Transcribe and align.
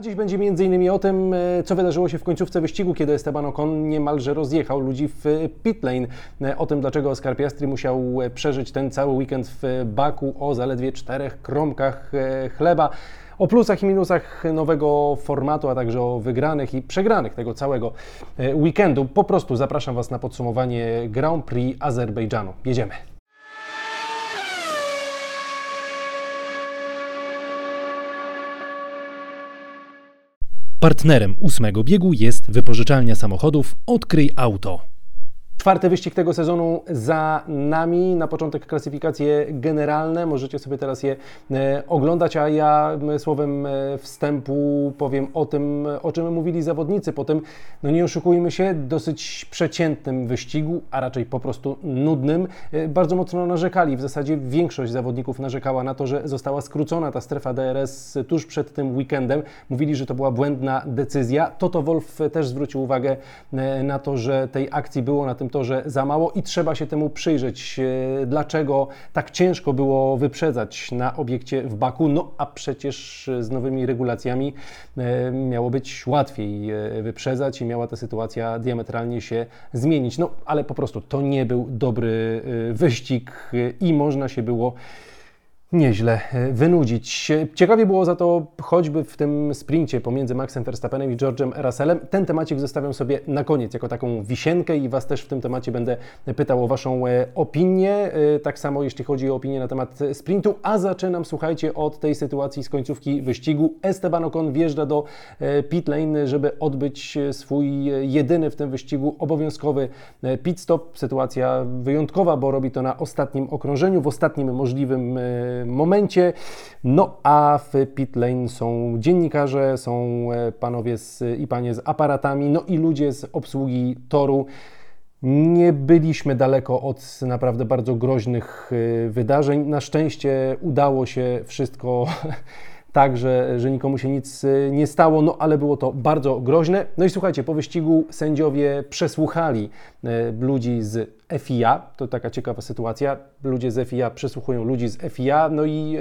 Dziś 0.00 0.14
będzie 0.14 0.36
m.in. 0.36 0.90
o 0.90 0.98
tym, 0.98 1.34
e, 1.34 1.62
co 1.62 1.76
wydarzyło 1.76 2.08
się 2.08 2.18
w 2.18 2.24
końcówce 2.24 2.60
wyścigu, 2.60 2.94
kiedy 2.94 3.12
Esteban 3.12 3.46
Ocon 3.46 3.88
niemalże 3.88 4.34
rozjechał 4.34 4.80
ludzi 4.80 5.08
w 5.08 5.24
pit 5.62 5.82
lane. 5.82 6.06
E, 6.42 6.56
o 6.56 6.66
tym, 6.66 6.80
dlaczego 6.80 7.10
Oscar 7.10 7.36
Piastri 7.36 7.66
musiał 7.66 8.22
e, 8.22 8.30
przeżyć 8.30 8.72
ten 8.72 8.90
cały 8.90 9.12
weekend 9.12 9.48
w 9.62 9.82
Baku 9.84 10.34
o 10.40 10.54
zaledwie 10.54 10.92
czterech 10.92 11.42
kromkach 11.42 12.12
chleba. 12.56 12.90
O 13.38 13.46
plusach 13.46 13.82
i 13.82 13.86
minusach 13.86 14.44
nowego 14.52 15.16
formatu, 15.16 15.68
a 15.68 15.74
także 15.74 16.02
o 16.02 16.18
wygranych 16.20 16.74
i 16.74 16.82
przegranych 16.82 17.34
tego 17.34 17.54
całego 17.54 17.92
weekendu. 18.54 19.04
Po 19.04 19.24
prostu 19.24 19.56
zapraszam 19.56 19.94
Was 19.94 20.10
na 20.10 20.18
podsumowanie 20.18 20.86
Grand 21.08 21.44
Prix 21.44 21.76
Azerbejdżanu. 21.80 22.52
Jedziemy. 22.64 23.09
Partnerem 30.80 31.36
ósmego 31.38 31.84
biegu 31.84 32.12
jest 32.12 32.50
wypożyczalnia 32.50 33.14
samochodów 33.14 33.76
Odkryj 33.86 34.30
Auto. 34.36 34.89
Czwarty 35.60 35.88
wyścig 35.88 36.14
tego 36.14 36.34
sezonu 36.34 36.82
za 36.86 37.42
nami. 37.48 38.14
Na 38.14 38.28
początek 38.28 38.66
klasyfikacje 38.66 39.46
generalne. 39.50 40.26
Możecie 40.26 40.58
sobie 40.58 40.78
teraz 40.78 41.02
je 41.02 41.16
e, 41.50 41.82
oglądać, 41.88 42.36
a 42.36 42.48
ja 42.48 42.98
słowem 43.18 43.66
e, 43.66 43.70
wstępu 43.98 44.92
powiem 44.98 45.28
o 45.34 45.46
tym, 45.46 45.86
o 46.02 46.12
czym 46.12 46.32
mówili 46.32 46.62
zawodnicy. 46.62 47.12
Po 47.12 47.24
tym, 47.24 47.42
no 47.82 47.90
nie 47.90 48.04
oszukujmy 48.04 48.50
się, 48.50 48.74
dosyć 48.74 49.46
przeciętnym 49.50 50.26
wyścigu, 50.26 50.82
a 50.90 51.00
raczej 51.00 51.26
po 51.26 51.40
prostu 51.40 51.76
nudnym. 51.82 52.48
E, 52.72 52.88
bardzo 52.88 53.16
mocno 53.16 53.46
narzekali. 53.46 53.96
W 53.96 54.00
zasadzie 54.00 54.36
większość 54.36 54.92
zawodników 54.92 55.38
narzekała 55.38 55.84
na 55.84 55.94
to, 55.94 56.06
że 56.06 56.28
została 56.28 56.60
skrócona 56.60 57.12
ta 57.12 57.20
strefa 57.20 57.54
DRS 57.54 58.18
tuż 58.28 58.46
przed 58.46 58.74
tym 58.74 58.96
weekendem. 58.96 59.42
Mówili, 59.70 59.94
że 59.94 60.06
to 60.06 60.14
była 60.14 60.30
błędna 60.30 60.82
decyzja. 60.86 61.50
Toto 61.58 61.82
Wolf 61.82 62.18
też 62.32 62.48
zwrócił 62.48 62.82
uwagę 62.82 63.16
na 63.84 63.98
to, 63.98 64.16
że 64.16 64.48
tej 64.48 64.68
akcji 64.70 65.02
było 65.02 65.26
na 65.26 65.34
tym 65.34 65.49
torze 65.50 65.82
za 65.86 66.04
mało 66.04 66.30
i 66.30 66.42
trzeba 66.42 66.74
się 66.74 66.86
temu 66.86 67.10
przyjrzeć. 67.10 67.80
E, 68.22 68.26
dlaczego 68.26 68.88
tak 69.12 69.30
ciężko 69.30 69.72
było 69.72 70.16
wyprzedzać 70.16 70.92
na 70.92 71.16
obiekcie 71.16 71.62
w 71.62 71.74
Baku? 71.74 72.08
No 72.08 72.30
a 72.38 72.46
przecież 72.46 73.30
z 73.40 73.50
nowymi 73.50 73.86
regulacjami 73.86 74.54
e, 74.98 75.30
miało 75.30 75.70
być 75.70 76.06
łatwiej 76.06 76.70
e, 76.70 77.02
wyprzedzać 77.02 77.60
i 77.60 77.64
miała 77.64 77.86
ta 77.86 77.96
sytuacja 77.96 78.58
diametralnie 78.58 79.20
się 79.20 79.46
zmienić. 79.72 80.18
No 80.18 80.30
ale 80.44 80.64
po 80.64 80.74
prostu 80.74 81.00
to 81.00 81.22
nie 81.22 81.46
był 81.46 81.66
dobry 81.68 82.42
wyścig 82.72 83.50
i 83.80 83.94
można 83.94 84.28
się 84.28 84.42
było 84.42 84.74
nieźle 85.72 86.20
e, 86.32 86.52
wynudzić. 86.52 87.32
Ciekawie 87.54 87.86
było 87.86 88.04
za 88.04 88.16
to 88.16 88.46
choćby 88.62 89.04
w 89.04 89.16
tym 89.16 89.54
sprincie 89.54 90.00
pomiędzy 90.00 90.34
Maxem 90.34 90.64
Verstappenem 90.64 91.12
i 91.12 91.16
George'em 91.16 91.52
Russellem. 91.56 92.00
Ten 92.10 92.26
temacik 92.26 92.60
zostawiam 92.60 92.94
sobie 92.94 93.20
na 93.26 93.44
koniec 93.44 93.74
jako 93.74 93.88
taką 93.88 94.22
wisienkę 94.22 94.76
i 94.76 94.88
Was 94.88 95.06
też 95.06 95.22
w 95.22 95.28
tym 95.28 95.40
temacie 95.40 95.72
będę 95.72 95.96
pytał 96.36 96.64
o 96.64 96.68
Waszą 96.68 97.06
e, 97.06 97.26
opinię. 97.34 97.94
E, 97.94 98.38
tak 98.38 98.58
samo 98.58 98.82
jeśli 98.82 99.04
chodzi 99.04 99.30
o 99.30 99.34
opinię 99.34 99.58
na 99.58 99.68
temat 99.68 99.98
sprintu, 100.12 100.54
a 100.62 100.78
zaczynam, 100.78 101.24
słuchajcie, 101.24 101.74
od 101.74 102.00
tej 102.00 102.14
sytuacji 102.14 102.64
z 102.64 102.68
końcówki 102.68 103.22
wyścigu. 103.22 103.74
Esteban 103.82 104.24
Ocon 104.24 104.52
wjeżdża 104.52 104.86
do 104.86 105.04
pit 105.68 105.88
lane, 105.88 106.26
żeby 106.26 106.58
odbyć 106.58 107.18
swój 107.32 107.84
jedyny 108.12 108.50
w 108.50 108.56
tym 108.56 108.70
wyścigu 108.70 109.16
obowiązkowy 109.18 109.88
pit 110.42 110.60
stop. 110.60 110.98
Sytuacja 110.98 111.64
wyjątkowa, 111.82 112.36
bo 112.36 112.50
robi 112.50 112.70
to 112.70 112.82
na 112.82 112.98
ostatnim 112.98 113.48
okrążeniu, 113.50 114.00
w 114.00 114.06
ostatnim 114.06 114.54
możliwym 114.54 115.18
momencie. 115.66 116.32
No 116.84 117.16
a 117.22 117.58
w 117.72 117.86
pit 117.94 118.16
lane 118.16 118.48
są 118.48 118.94
dziennikarze, 118.98 119.78
są 119.78 120.26
e, 120.32 120.52
panowie 120.52 120.98
z, 120.98 121.40
i 121.40 121.46
panie 121.46 121.74
z 121.74 121.82
aparatami, 121.84 122.50
no 122.50 122.62
i 122.68 122.76
ludzie 122.76 123.12
z 123.12 123.26
obsługi 123.32 123.96
toru. 124.08 124.46
Nie 125.22 125.72
byliśmy 125.72 126.34
daleko 126.34 126.80
od 126.80 127.20
naprawdę 127.22 127.64
bardzo 127.64 127.94
groźnych 127.94 128.70
e, 128.72 129.10
wydarzeń. 129.10 129.66
Na 129.66 129.80
szczęście 129.80 130.56
udało 130.60 131.06
się 131.06 131.40
wszystko 131.44 132.06
tak, 132.92 133.16
że, 133.16 133.60
że 133.60 133.70
nikomu 133.70 133.98
się 133.98 134.08
nic 134.08 134.44
e, 134.44 134.70
nie 134.70 134.86
stało, 134.86 135.22
no 135.22 135.36
ale 135.38 135.58
było 135.58 135.76
to 135.76 135.92
bardzo 135.92 136.40
groźne. 136.40 136.86
No 136.98 137.04
i 137.04 137.10
słuchajcie, 137.10 137.44
po 137.44 137.54
wyścigu 137.54 138.04
sędziowie 138.10 138.84
przesłuchali 138.90 139.70
ludzi 140.40 140.82
z 140.82 141.19
FIA, 141.38 141.82
to 141.96 142.08
taka 142.08 142.30
ciekawa 142.30 142.62
sytuacja, 142.62 143.16
ludzie 143.44 143.70
z 143.70 143.88
FIA 143.88 144.10
przesłuchują 144.10 144.64
ludzi 144.64 144.88
z 144.88 145.12
FIA, 145.12 145.48
no 145.48 145.64
i 145.64 145.96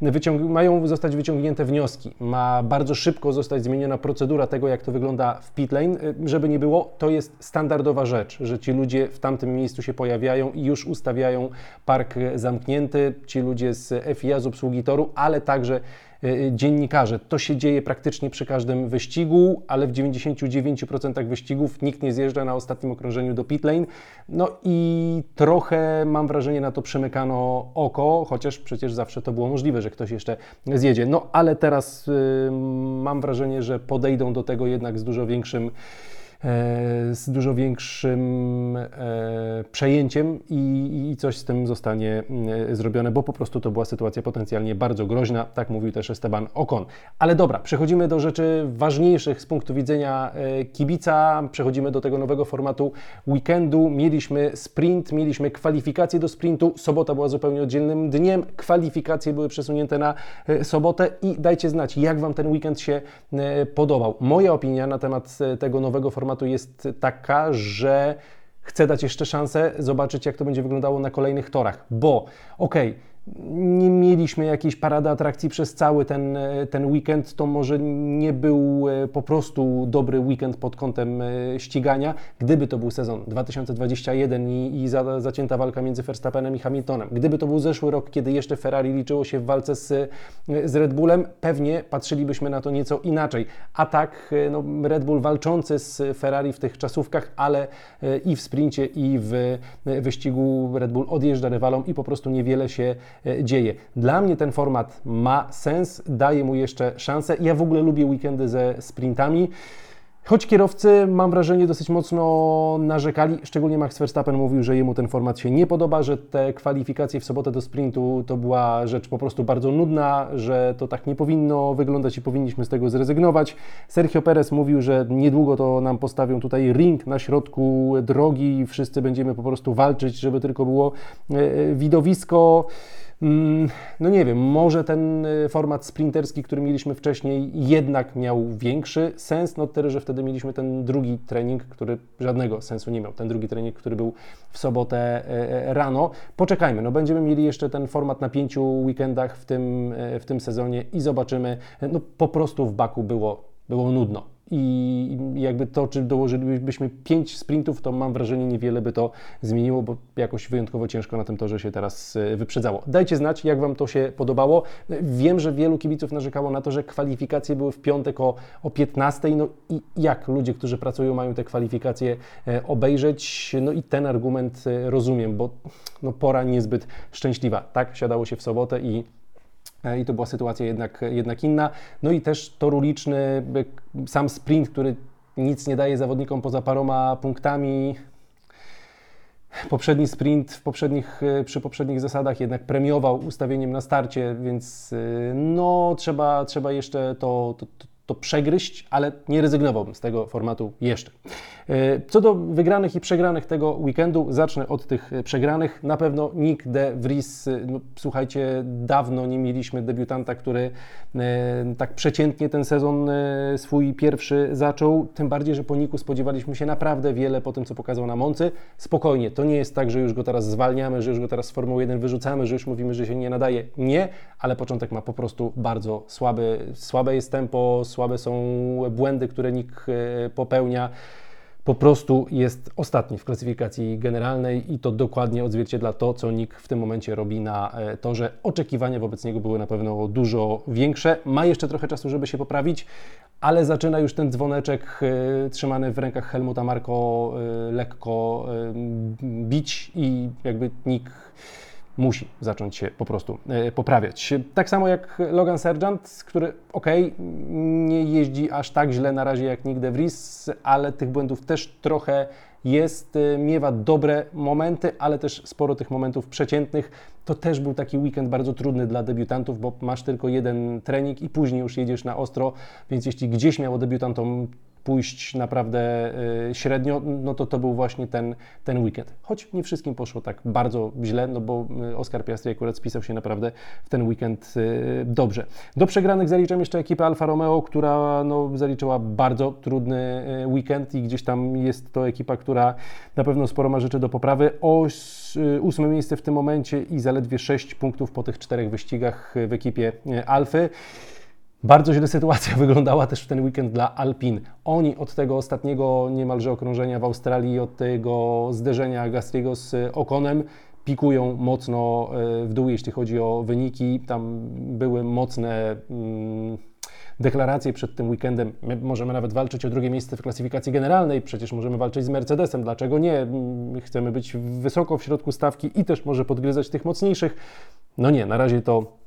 e, 0.00 0.38
mają 0.38 0.86
zostać 0.86 1.16
wyciągnięte 1.16 1.64
wnioski. 1.64 2.14
Ma 2.20 2.62
bardzo 2.62 2.94
szybko 2.94 3.32
zostać 3.32 3.64
zmieniona 3.64 3.98
procedura 3.98 4.46
tego, 4.46 4.68
jak 4.68 4.82
to 4.82 4.92
wygląda 4.92 5.34
w 5.34 5.52
pit 5.54 5.72
lane. 5.72 6.00
E, 6.00 6.28
żeby 6.28 6.48
nie 6.48 6.58
było, 6.58 6.94
to 6.98 7.10
jest 7.10 7.36
standardowa 7.40 8.06
rzecz, 8.06 8.38
że 8.40 8.58
ci 8.58 8.72
ludzie 8.72 9.08
w 9.08 9.18
tamtym 9.18 9.56
miejscu 9.56 9.82
się 9.82 9.94
pojawiają 9.94 10.52
i 10.52 10.64
już 10.64 10.86
ustawiają 10.86 11.48
park 11.84 12.14
zamknięty, 12.34 13.14
ci 13.26 13.40
ludzie 13.40 13.74
z 13.74 14.18
FIA, 14.18 14.40
z 14.40 14.46
obsługi 14.46 14.84
toru, 14.84 15.10
ale 15.14 15.40
także 15.40 15.80
E, 16.24 16.52
dziennikarze. 16.52 17.18
To 17.18 17.38
się 17.38 17.56
dzieje 17.56 17.82
praktycznie 17.82 18.30
przy 18.30 18.46
każdym 18.46 18.88
wyścigu, 18.88 19.62
ale 19.68 19.86
w 19.86 19.92
99% 19.92 21.26
wyścigów 21.26 21.82
nikt 21.82 22.02
nie 22.02 22.12
zjeżdża 22.12 22.44
na 22.44 22.54
ostatnim 22.54 22.92
okrążeniu 22.92 23.34
do 23.34 23.44
pit 23.44 23.64
lane. 23.64 23.86
No 24.28 24.48
i 24.62 25.22
trochę 25.34 26.04
mam 26.06 26.26
wrażenie 26.26 26.60
na 26.60 26.72
to 26.72 26.82
przemykano 26.82 27.66
oko, 27.74 28.26
chociaż 28.28 28.58
przecież 28.58 28.92
zawsze 28.92 29.22
to 29.22 29.32
było 29.32 29.48
możliwe, 29.48 29.82
że 29.82 29.90
ktoś 29.90 30.10
jeszcze 30.10 30.36
zjedzie. 30.74 31.06
No 31.06 31.26
ale 31.32 31.56
teraz 31.56 32.08
y, 32.08 32.50
mam 33.02 33.20
wrażenie, 33.20 33.62
że 33.62 33.78
podejdą 33.78 34.32
do 34.32 34.42
tego 34.42 34.66
jednak 34.66 34.98
z 34.98 35.04
dużo 35.04 35.26
większym 35.26 35.70
E, 35.70 36.13
z 37.12 37.30
dużo 37.30 37.54
większym 37.54 38.76
e, 38.76 39.64
przejęciem 39.72 40.40
i, 40.50 41.10
i, 41.12 41.16
coś 41.16 41.36
z 41.36 41.44
tym 41.44 41.66
zostanie 41.66 42.22
e, 42.70 42.76
zrobione, 42.76 43.10
bo 43.10 43.22
po 43.22 43.32
prostu 43.32 43.60
to 43.60 43.70
była 43.70 43.84
sytuacja 43.84 44.22
potencjalnie 44.22 44.74
bardzo 44.74 45.06
groźna, 45.06 45.44
tak 45.44 45.70
mówił 45.70 45.92
też 45.92 46.10
Esteban 46.10 46.48
Ocon. 46.54 46.84
Ale 47.18 47.34
dobra, 47.34 47.58
przechodzimy 47.58 48.08
do 48.08 48.20
rzeczy 48.20 48.66
ważniejszych 48.76 49.40
z 49.40 49.46
punktu 49.46 49.74
widzenia 49.74 50.32
kibica, 50.72 51.48
przechodzimy 51.52 51.90
do 51.90 52.00
tego 52.00 52.18
nowego 52.18 52.44
formatu 52.44 52.92
weekendu. 53.26 53.90
Mieliśmy 53.90 54.50
sprint, 54.54 55.12
mieliśmy 55.12 55.50
kwalifikacje 55.50 56.20
do 56.20 56.28
sprintu, 56.28 56.72
sobota 56.76 57.14
była 57.14 57.28
zupełnie 57.28 57.62
oddzielnym 57.62 58.10
dniem, 58.10 58.42
kwalifikacje 58.56 59.32
były 59.32 59.48
przesunięte 59.48 59.98
na 59.98 60.14
sobotę 60.62 61.10
i 61.22 61.34
dajcie 61.38 61.70
znać, 61.70 61.96
jak 61.96 62.20
Wam 62.20 62.34
ten 62.34 62.46
weekend 62.46 62.80
się 62.80 63.00
podobał. 63.74 64.14
Moja 64.20 64.52
opinia 64.52 64.86
na 64.86 64.98
temat 64.98 65.38
tego 65.58 65.80
nowego 65.80 66.10
formatu 66.10 66.33
tematu 66.34 66.46
jest 66.46 66.88
taka, 67.00 67.52
że 67.52 68.14
chcę 68.60 68.86
dać 68.86 69.02
jeszcze 69.02 69.26
szansę 69.26 69.72
zobaczyć, 69.78 70.26
jak 70.26 70.36
to 70.36 70.44
będzie 70.44 70.62
wyglądało 70.62 70.98
na 70.98 71.10
kolejnych 71.10 71.50
torach, 71.50 71.84
bo 71.90 72.24
okej, 72.58 72.88
okay, 72.90 73.00
nie 73.50 73.90
mieliśmy 73.90 74.44
jakiejś 74.44 74.76
parady 74.76 75.10
atrakcji 75.10 75.48
przez 75.48 75.74
cały 75.74 76.04
ten, 76.04 76.38
ten 76.70 76.86
weekend, 76.86 77.34
to 77.34 77.46
może 77.46 77.78
nie 77.78 78.32
był 78.32 78.88
e, 78.88 79.08
po 79.08 79.22
prostu 79.22 79.86
dobry 79.86 80.18
weekend 80.20 80.56
pod 80.56 80.76
kątem 80.76 81.22
e, 81.22 81.60
ścigania. 81.60 82.14
Gdyby 82.38 82.66
to 82.66 82.78
był 82.78 82.90
sezon 82.90 83.24
2021 83.26 84.48
i, 84.48 84.82
i 84.82 84.88
za, 84.88 85.20
zacięta 85.20 85.56
walka 85.56 85.82
między 85.82 86.02
Verstappenem 86.02 86.56
i 86.56 86.58
Hamiltonem, 86.58 87.08
gdyby 87.12 87.38
to 87.38 87.46
był 87.46 87.58
zeszły 87.58 87.90
rok, 87.90 88.10
kiedy 88.10 88.32
jeszcze 88.32 88.56
Ferrari 88.56 88.92
liczyło 88.92 89.24
się 89.24 89.40
w 89.40 89.44
walce 89.44 89.74
z, 89.74 89.92
e, 89.92 90.08
z 90.68 90.76
Red 90.76 90.94
Bullem, 90.94 91.26
pewnie 91.40 91.84
patrzylibyśmy 91.90 92.50
na 92.50 92.60
to 92.60 92.70
nieco 92.70 92.98
inaczej. 92.98 93.46
A 93.74 93.86
tak 93.86 94.34
no, 94.50 94.64
Red 94.88 95.04
Bull 95.04 95.20
walczący 95.20 95.78
z 95.78 96.18
Ferrari 96.18 96.52
w 96.52 96.58
tych 96.58 96.78
czasówkach, 96.78 97.32
ale 97.36 97.68
i 98.24 98.36
w 98.36 98.40
sprincie, 98.40 98.86
i 98.86 99.18
w 99.18 99.58
wyścigu 99.84 100.70
Red 100.78 100.92
Bull 100.92 101.06
odjeżdża 101.08 101.48
rywalom 101.48 101.86
i 101.86 101.94
po 101.94 102.04
prostu 102.04 102.30
niewiele 102.30 102.68
się 102.68 102.94
E, 103.13 103.13
dzieje. 103.42 103.74
Dla 103.96 104.20
mnie 104.20 104.36
ten 104.36 104.52
format 104.52 105.00
ma 105.04 105.46
sens, 105.50 106.02
daje 106.06 106.44
mu 106.44 106.54
jeszcze 106.54 106.92
szansę. 106.96 107.36
Ja 107.40 107.54
w 107.54 107.62
ogóle 107.62 107.80
lubię 107.80 108.06
weekendy 108.06 108.48
ze 108.48 108.74
sprintami. 108.78 109.48
Choć 110.26 110.46
kierowcy, 110.46 111.06
mam 111.06 111.30
wrażenie, 111.30 111.66
dosyć 111.66 111.88
mocno 111.88 112.76
narzekali, 112.80 113.38
szczególnie 113.42 113.78
Max 113.78 113.98
Verstappen 113.98 114.36
mówił, 114.36 114.62
że 114.62 114.76
jemu 114.76 114.94
ten 114.94 115.08
format 115.08 115.38
się 115.38 115.50
nie 115.50 115.66
podoba, 115.66 116.02
że 116.02 116.16
te 116.16 116.52
kwalifikacje 116.52 117.20
w 117.20 117.24
sobotę 117.24 117.52
do 117.52 117.60
sprintu 117.60 118.24
to 118.26 118.36
była 118.36 118.86
rzecz 118.86 119.08
po 119.08 119.18
prostu 119.18 119.44
bardzo 119.44 119.70
nudna, 119.70 120.28
że 120.34 120.74
to 120.78 120.88
tak 120.88 121.06
nie 121.06 121.14
powinno 121.14 121.74
wyglądać 121.74 122.18
i 122.18 122.22
powinniśmy 122.22 122.64
z 122.64 122.68
tego 122.68 122.90
zrezygnować. 122.90 123.56
Sergio 123.88 124.22
Perez 124.22 124.52
mówił, 124.52 124.82
że 124.82 125.06
niedługo 125.10 125.56
to 125.56 125.80
nam 125.80 125.98
postawią 125.98 126.40
tutaj 126.40 126.72
ring 126.72 127.06
na 127.06 127.18
środku 127.18 127.94
drogi 128.02 128.58
i 128.58 128.66
wszyscy 128.66 129.02
będziemy 129.02 129.34
po 129.34 129.42
prostu 129.42 129.74
walczyć, 129.74 130.16
żeby 130.16 130.40
tylko 130.40 130.64
było 130.64 130.92
e, 131.30 131.74
widowisko. 131.74 132.66
Mm, 133.24 133.68
no 134.00 134.08
nie 134.08 134.24
wiem, 134.24 134.38
może 134.38 134.84
ten 134.84 135.26
y, 135.26 135.48
format 135.48 135.84
sprinterski, 135.84 136.42
który 136.42 136.62
mieliśmy 136.62 136.94
wcześniej, 136.94 137.50
jednak 137.54 138.16
miał 138.16 138.48
większy 138.48 139.12
sens, 139.16 139.56
no 139.56 139.66
tyle, 139.66 139.90
że 139.90 140.00
wtedy 140.00 140.22
mieliśmy 140.22 140.52
ten 140.52 140.84
drugi 140.84 141.18
trening, 141.18 141.64
który 141.64 141.98
żadnego 142.20 142.60
sensu 142.60 142.90
nie 142.90 143.00
miał. 143.00 143.12
Ten 143.12 143.28
drugi 143.28 143.48
trening, 143.48 143.74
który 143.74 143.96
był 143.96 144.12
w 144.50 144.58
sobotę 144.58 144.98
e, 144.98 145.68
e, 145.68 145.74
rano. 145.74 146.10
Poczekajmy, 146.36 146.82
no 146.82 146.92
będziemy 146.92 147.20
mieli 147.20 147.44
jeszcze 147.44 147.70
ten 147.70 147.86
format 147.86 148.20
na 148.20 148.28
pięciu 148.28 148.80
weekendach 148.80 149.36
w 149.36 149.44
tym, 149.44 149.92
e, 149.96 150.20
w 150.20 150.24
tym 150.24 150.40
sezonie 150.40 150.84
i 150.92 151.00
zobaczymy. 151.00 151.58
No 151.92 152.00
po 152.18 152.28
prostu 152.28 152.66
w 152.66 152.72
Baku 152.72 153.02
było, 153.02 153.44
było 153.68 153.92
nudno 153.92 154.33
i 154.50 155.18
jakby 155.34 155.66
to, 155.66 155.88
czy 155.88 156.02
dołożylibyśmy 156.02 156.90
5 157.04 157.38
sprintów, 157.38 157.82
to 157.82 157.92
mam 157.92 158.12
wrażenie 158.12 158.46
niewiele 158.46 158.82
by 158.82 158.92
to 158.92 159.10
zmieniło, 159.42 159.82
bo 159.82 159.96
jakoś 160.16 160.48
wyjątkowo 160.48 160.88
ciężko 160.88 161.16
na 161.16 161.24
tym 161.24 161.36
torze 161.36 161.58
się 161.58 161.70
teraz 161.70 162.16
e, 162.16 162.36
wyprzedzało. 162.36 162.82
Dajcie 162.86 163.16
znać, 163.16 163.44
jak 163.44 163.60
Wam 163.60 163.74
to 163.74 163.86
się 163.86 164.12
podobało. 164.16 164.62
Wiem, 165.02 165.40
że 165.40 165.52
wielu 165.52 165.78
kibiców 165.78 166.12
narzekało 166.12 166.50
na 166.50 166.60
to, 166.60 166.70
że 166.70 166.84
kwalifikacje 166.84 167.56
były 167.56 167.72
w 167.72 167.80
piątek 167.80 168.20
o, 168.20 168.34
o 168.62 168.70
15, 168.70 169.36
no 169.36 169.48
i 169.68 169.80
jak 169.96 170.28
ludzie, 170.28 170.54
którzy 170.54 170.78
pracują, 170.78 171.14
mają 171.14 171.34
te 171.34 171.44
kwalifikacje 171.44 172.16
e, 172.48 172.62
obejrzeć, 172.66 173.52
no 173.62 173.72
i 173.72 173.82
ten 173.82 174.06
argument 174.06 174.64
e, 174.66 174.90
rozumiem, 174.90 175.36
bo 175.36 175.50
no, 176.02 176.12
pora 176.12 176.42
niezbyt 176.42 176.86
szczęśliwa, 177.12 177.60
tak? 177.60 177.96
Siadało 177.96 178.26
się 178.26 178.36
w 178.36 178.42
sobotę 178.42 178.80
i 178.80 179.04
i 180.00 180.04
to 180.04 180.12
była 180.12 180.26
sytuacja 180.26 180.66
jednak, 180.66 181.04
jednak 181.10 181.44
inna. 181.44 181.70
No 182.02 182.10
i 182.10 182.20
też 182.20 182.56
tor 182.58 182.74
uliczny, 182.74 183.42
sam 184.06 184.28
sprint, 184.28 184.68
który 184.68 184.96
nic 185.36 185.66
nie 185.66 185.76
daje 185.76 185.96
zawodnikom 185.96 186.42
poza 186.42 186.62
paroma 186.62 187.16
punktami. 187.16 187.94
Poprzedni 189.70 190.06
sprint 190.06 190.52
w 190.52 190.62
poprzednich, 190.62 191.22
e, 191.22 191.44
przy 191.44 191.60
poprzednich 191.60 192.00
zasadach 192.00 192.40
jednak 192.40 192.62
premiował 192.62 193.16
ustawieniem 193.26 193.72
na 193.72 193.80
starcie, 193.80 194.36
więc 194.42 194.92
e, 194.92 195.34
no 195.34 195.94
trzeba, 195.98 196.44
trzeba 196.44 196.72
jeszcze 196.72 197.14
to, 197.18 197.54
to, 197.58 197.66
to 198.06 198.14
przegryźć, 198.14 198.86
ale 198.90 199.12
nie 199.28 199.40
rezygnowałbym 199.40 199.94
z 199.94 200.00
tego 200.00 200.26
formatu 200.26 200.72
jeszcze. 200.80 201.10
E, 201.68 202.00
co 202.08 202.20
do 202.20 202.34
wygranych 202.34 202.94
i 202.94 203.00
przegranych 203.00 203.46
tego 203.46 203.72
weekendu, 203.72 204.26
zacznę 204.30 204.68
od 204.68 204.86
tych 204.86 205.12
e, 205.12 205.22
przegranych. 205.22 205.82
Na 205.82 205.96
pewno 205.96 206.30
Nick 206.34 206.68
de 206.68 206.92
Vries, 206.96 207.48
e, 207.48 207.60
no, 207.66 207.80
słuchajcie, 207.96 208.62
dawno 208.64 209.26
nie 209.26 209.38
mieliśmy 209.38 209.82
debiutanta, 209.82 210.34
który 210.34 210.70
tak 211.78 211.94
przeciętnie 211.94 212.48
ten 212.48 212.64
sezon 212.64 213.10
swój 213.56 213.94
pierwszy 213.94 214.48
zaczął. 214.52 215.06
Tym 215.14 215.28
bardziej, 215.28 215.54
że 215.54 215.64
po 215.64 215.76
Niku 215.76 215.98
spodziewaliśmy 215.98 216.56
się 216.56 216.66
naprawdę 216.66 217.14
wiele 217.14 217.40
po 217.40 217.52
tym, 217.52 217.64
co 217.64 217.74
pokazał 217.74 218.06
na 218.06 218.16
Moncy. 218.16 218.52
Spokojnie, 218.76 219.30
to 219.30 219.44
nie 219.44 219.56
jest 219.56 219.74
tak, 219.74 219.90
że 219.90 220.00
już 220.00 220.12
go 220.12 220.24
teraz 220.24 220.50
zwalniamy, 220.50 221.02
że 221.02 221.10
już 221.10 221.20
go 221.20 221.28
teraz 221.28 221.46
z 221.46 221.50
Formuły 221.50 221.82
1 221.82 222.00
wyrzucamy, 222.00 222.46
że 222.46 222.54
już 222.54 222.66
mówimy, 222.66 222.94
że 222.94 223.06
się 223.06 223.14
nie 223.14 223.30
nadaje. 223.30 223.64
Nie, 223.76 224.08
ale 224.38 224.56
początek 224.56 224.92
ma 224.92 225.02
po 225.02 225.12
prostu 225.12 225.52
bardzo 225.56 226.04
słaby. 226.06 226.72
Słabe 226.74 227.14
jest 227.14 227.32
tempo, 227.32 227.82
słabe 227.94 228.18
są 228.18 228.32
błędy, 228.90 229.28
które 229.28 229.52
Nick 229.52 229.86
popełnia 230.34 230.90
po 231.64 231.74
prostu 231.74 232.26
jest 232.30 232.70
ostatni 232.76 233.18
w 233.18 233.24
klasyfikacji 233.24 233.98
generalnej 233.98 234.72
i 234.72 234.78
to 234.78 234.92
dokładnie 234.92 235.44
odzwierciedla 235.44 235.92
to, 235.92 236.14
co 236.14 236.30
Nick 236.30 236.58
w 236.58 236.68
tym 236.68 236.78
momencie 236.78 237.14
robi 237.14 237.40
na 237.40 237.70
e, 237.70 237.96
torze. 237.96 238.32
Oczekiwania 238.42 238.98
wobec 238.98 239.24
niego 239.24 239.40
były 239.40 239.58
na 239.58 239.66
pewno 239.66 240.08
dużo 240.08 240.62
większe. 240.68 241.16
Ma 241.24 241.46
jeszcze 241.46 241.68
trochę 241.68 241.88
czasu, 241.88 242.08
żeby 242.08 242.26
się 242.26 242.38
poprawić, 242.38 242.86
ale 243.40 243.64
zaczyna 243.64 243.98
już 243.98 244.14
ten 244.14 244.32
dzwoneczek 244.32 245.00
e, 245.46 245.50
trzymany 245.50 245.92
w 245.92 245.98
rękach 245.98 246.30
Helmuta 246.30 246.64
Marko 246.64 247.34
e, 247.68 247.72
lekko 247.72 248.46
bić 249.22 249.92
i 249.94 250.28
jakby 250.44 250.70
Nick 250.86 251.10
musi 251.96 252.28
zacząć 252.40 252.76
się 252.76 252.90
po 252.98 253.04
prostu 253.04 253.38
e, 253.48 253.72
poprawiać. 253.72 254.34
Tak 254.54 254.70
samo 254.70 254.88
jak 254.88 255.22
Logan 255.30 255.58
Sergeant, 255.58 256.24
który 256.26 256.52
ok, 256.72 256.86
nie 257.18 258.04
jeździ 258.04 258.50
aż 258.50 258.70
tak 258.70 258.92
źle 258.92 259.12
na 259.12 259.24
razie 259.24 259.44
jak 259.44 259.64
Nick 259.64 259.80
De 259.80 259.90
Vries, 259.90 260.50
ale 260.62 260.92
tych 260.92 261.08
błędów 261.08 261.46
też 261.46 261.76
trochę 261.82 262.26
jest, 262.64 263.16
e, 263.16 263.38
miewa 263.38 263.72
dobre 263.72 264.24
momenty, 264.32 264.92
ale 264.98 265.18
też 265.18 265.42
sporo 265.44 265.74
tych 265.74 265.90
momentów 265.90 266.26
przeciętnych. 266.26 266.90
To 267.24 267.34
też 267.34 267.60
był 267.60 267.74
taki 267.74 267.98
weekend 267.98 268.28
bardzo 268.28 268.52
trudny 268.52 268.86
dla 268.86 269.02
debiutantów, 269.02 269.60
bo 269.60 269.72
masz 269.80 270.02
tylko 270.02 270.28
jeden 270.28 270.80
trening 270.84 271.22
i 271.22 271.28
później 271.28 271.60
już 271.60 271.76
jedziesz 271.76 272.04
na 272.04 272.16
ostro, 272.16 272.52
więc 272.90 273.06
jeśli 273.06 273.28
gdzieś 273.28 273.58
miało 273.58 273.78
debiutantom 273.78 274.48
pójść 274.84 275.34
naprawdę 275.34 276.12
y, 276.50 276.54
średnio, 276.54 277.02
no 277.04 277.34
to 277.34 277.46
to 277.46 277.58
był 277.58 277.74
właśnie 277.74 278.06
ten, 278.06 278.34
ten 278.64 278.78
weekend. 278.78 279.14
Choć 279.22 279.52
nie 279.52 279.62
wszystkim 279.62 279.94
poszło 279.94 280.20
tak 280.20 280.40
bardzo 280.44 280.92
źle, 281.02 281.26
no 281.26 281.40
bo 281.40 281.66
y, 281.92 281.96
Oskar 281.96 282.24
Piastri 282.24 282.52
akurat 282.52 282.76
spisał 282.76 283.02
się 283.02 283.14
naprawdę 283.14 283.52
w 283.84 283.88
ten 283.88 284.08
weekend 284.08 284.54
y, 284.56 285.04
dobrze. 285.06 285.46
Do 285.76 285.86
przegranych 285.86 286.28
zaliczam 286.28 286.60
jeszcze 286.60 286.78
ekipę 286.78 287.06
Alfa 287.06 287.26
Romeo, 287.26 287.62
która 287.62 288.24
no, 288.24 288.50
zaliczyła 288.54 288.98
bardzo 288.98 289.52
trudny 289.52 290.24
weekend 290.46 290.94
i 290.94 291.02
gdzieś 291.02 291.24
tam 291.24 291.56
jest 291.56 291.92
to 291.92 292.08
ekipa, 292.08 292.36
która 292.36 292.74
na 293.16 293.24
pewno 293.24 293.46
sporo 293.46 293.68
ma 293.68 293.80
rzeczy 293.80 293.98
do 293.98 294.08
poprawy. 294.08 294.50
O 294.60 294.86
ósme 295.60 295.88
miejsce 295.88 296.16
w 296.16 296.22
tym 296.22 296.34
momencie 296.34 296.82
i 296.82 296.98
zaledwie 296.98 297.38
6 297.38 297.74
punktów 297.74 298.10
po 298.10 298.22
tych 298.22 298.38
czterech 298.38 298.70
wyścigach 298.70 299.34
w 299.48 299.52
ekipie 299.52 299.92
Alfy. 300.26 300.70
Bardzo 301.64 301.94
źle 301.94 302.08
sytuacja 302.08 302.56
wyglądała 302.66 303.06
też 303.06 303.22
w 303.22 303.26
ten 303.26 303.44
weekend 303.44 303.72
dla 303.72 303.94
Alpin. 303.94 304.40
Oni 304.64 304.96
od 304.96 305.14
tego 305.14 305.36
ostatniego 305.36 306.08
niemalże 306.12 306.52
okrążenia 306.52 306.98
w 306.98 307.04
Australii, 307.04 307.58
od 307.58 307.76
tego 307.76 308.48
zderzenia 308.50 309.08
Gastriego 309.08 309.56
z 309.56 309.74
Okonem, 309.92 310.44
pikują 310.84 311.36
mocno 311.36 312.10
e, 312.12 312.44
w 312.46 312.52
dół, 312.52 312.68
jeśli 312.68 312.92
chodzi 312.92 313.18
o 313.18 313.42
wyniki. 313.46 314.00
Tam 314.00 314.40
były 314.54 315.04
mocne 315.04 315.76
mm, 315.90 316.58
deklaracje 317.20 317.72
przed 317.72 317.96
tym 317.96 318.10
weekendem. 318.10 318.52
My 318.62 318.76
możemy 318.76 319.12
nawet 319.12 319.32
walczyć 319.32 319.64
o 319.64 319.70
drugie 319.70 319.90
miejsce 319.90 320.16
w 320.16 320.22
klasyfikacji 320.22 320.72
generalnej, 320.72 321.22
przecież 321.22 321.52
możemy 321.52 321.76
walczyć 321.78 322.04
z 322.04 322.08
Mercedesem. 322.08 322.62
Dlaczego 322.62 322.98
nie? 322.98 323.18
Mm, 323.18 323.80
chcemy 323.80 324.12
być 324.12 324.36
wysoko 324.36 324.98
w 324.98 325.04
środku 325.04 325.32
stawki 325.32 325.70
i 325.80 325.84
też 325.84 326.04
może 326.04 326.24
podgryzać 326.24 326.68
tych 326.68 326.84
mocniejszych. 326.84 327.36
No 327.98 328.10
nie, 328.10 328.26
na 328.26 328.36
razie 328.36 328.62
to 328.62 329.03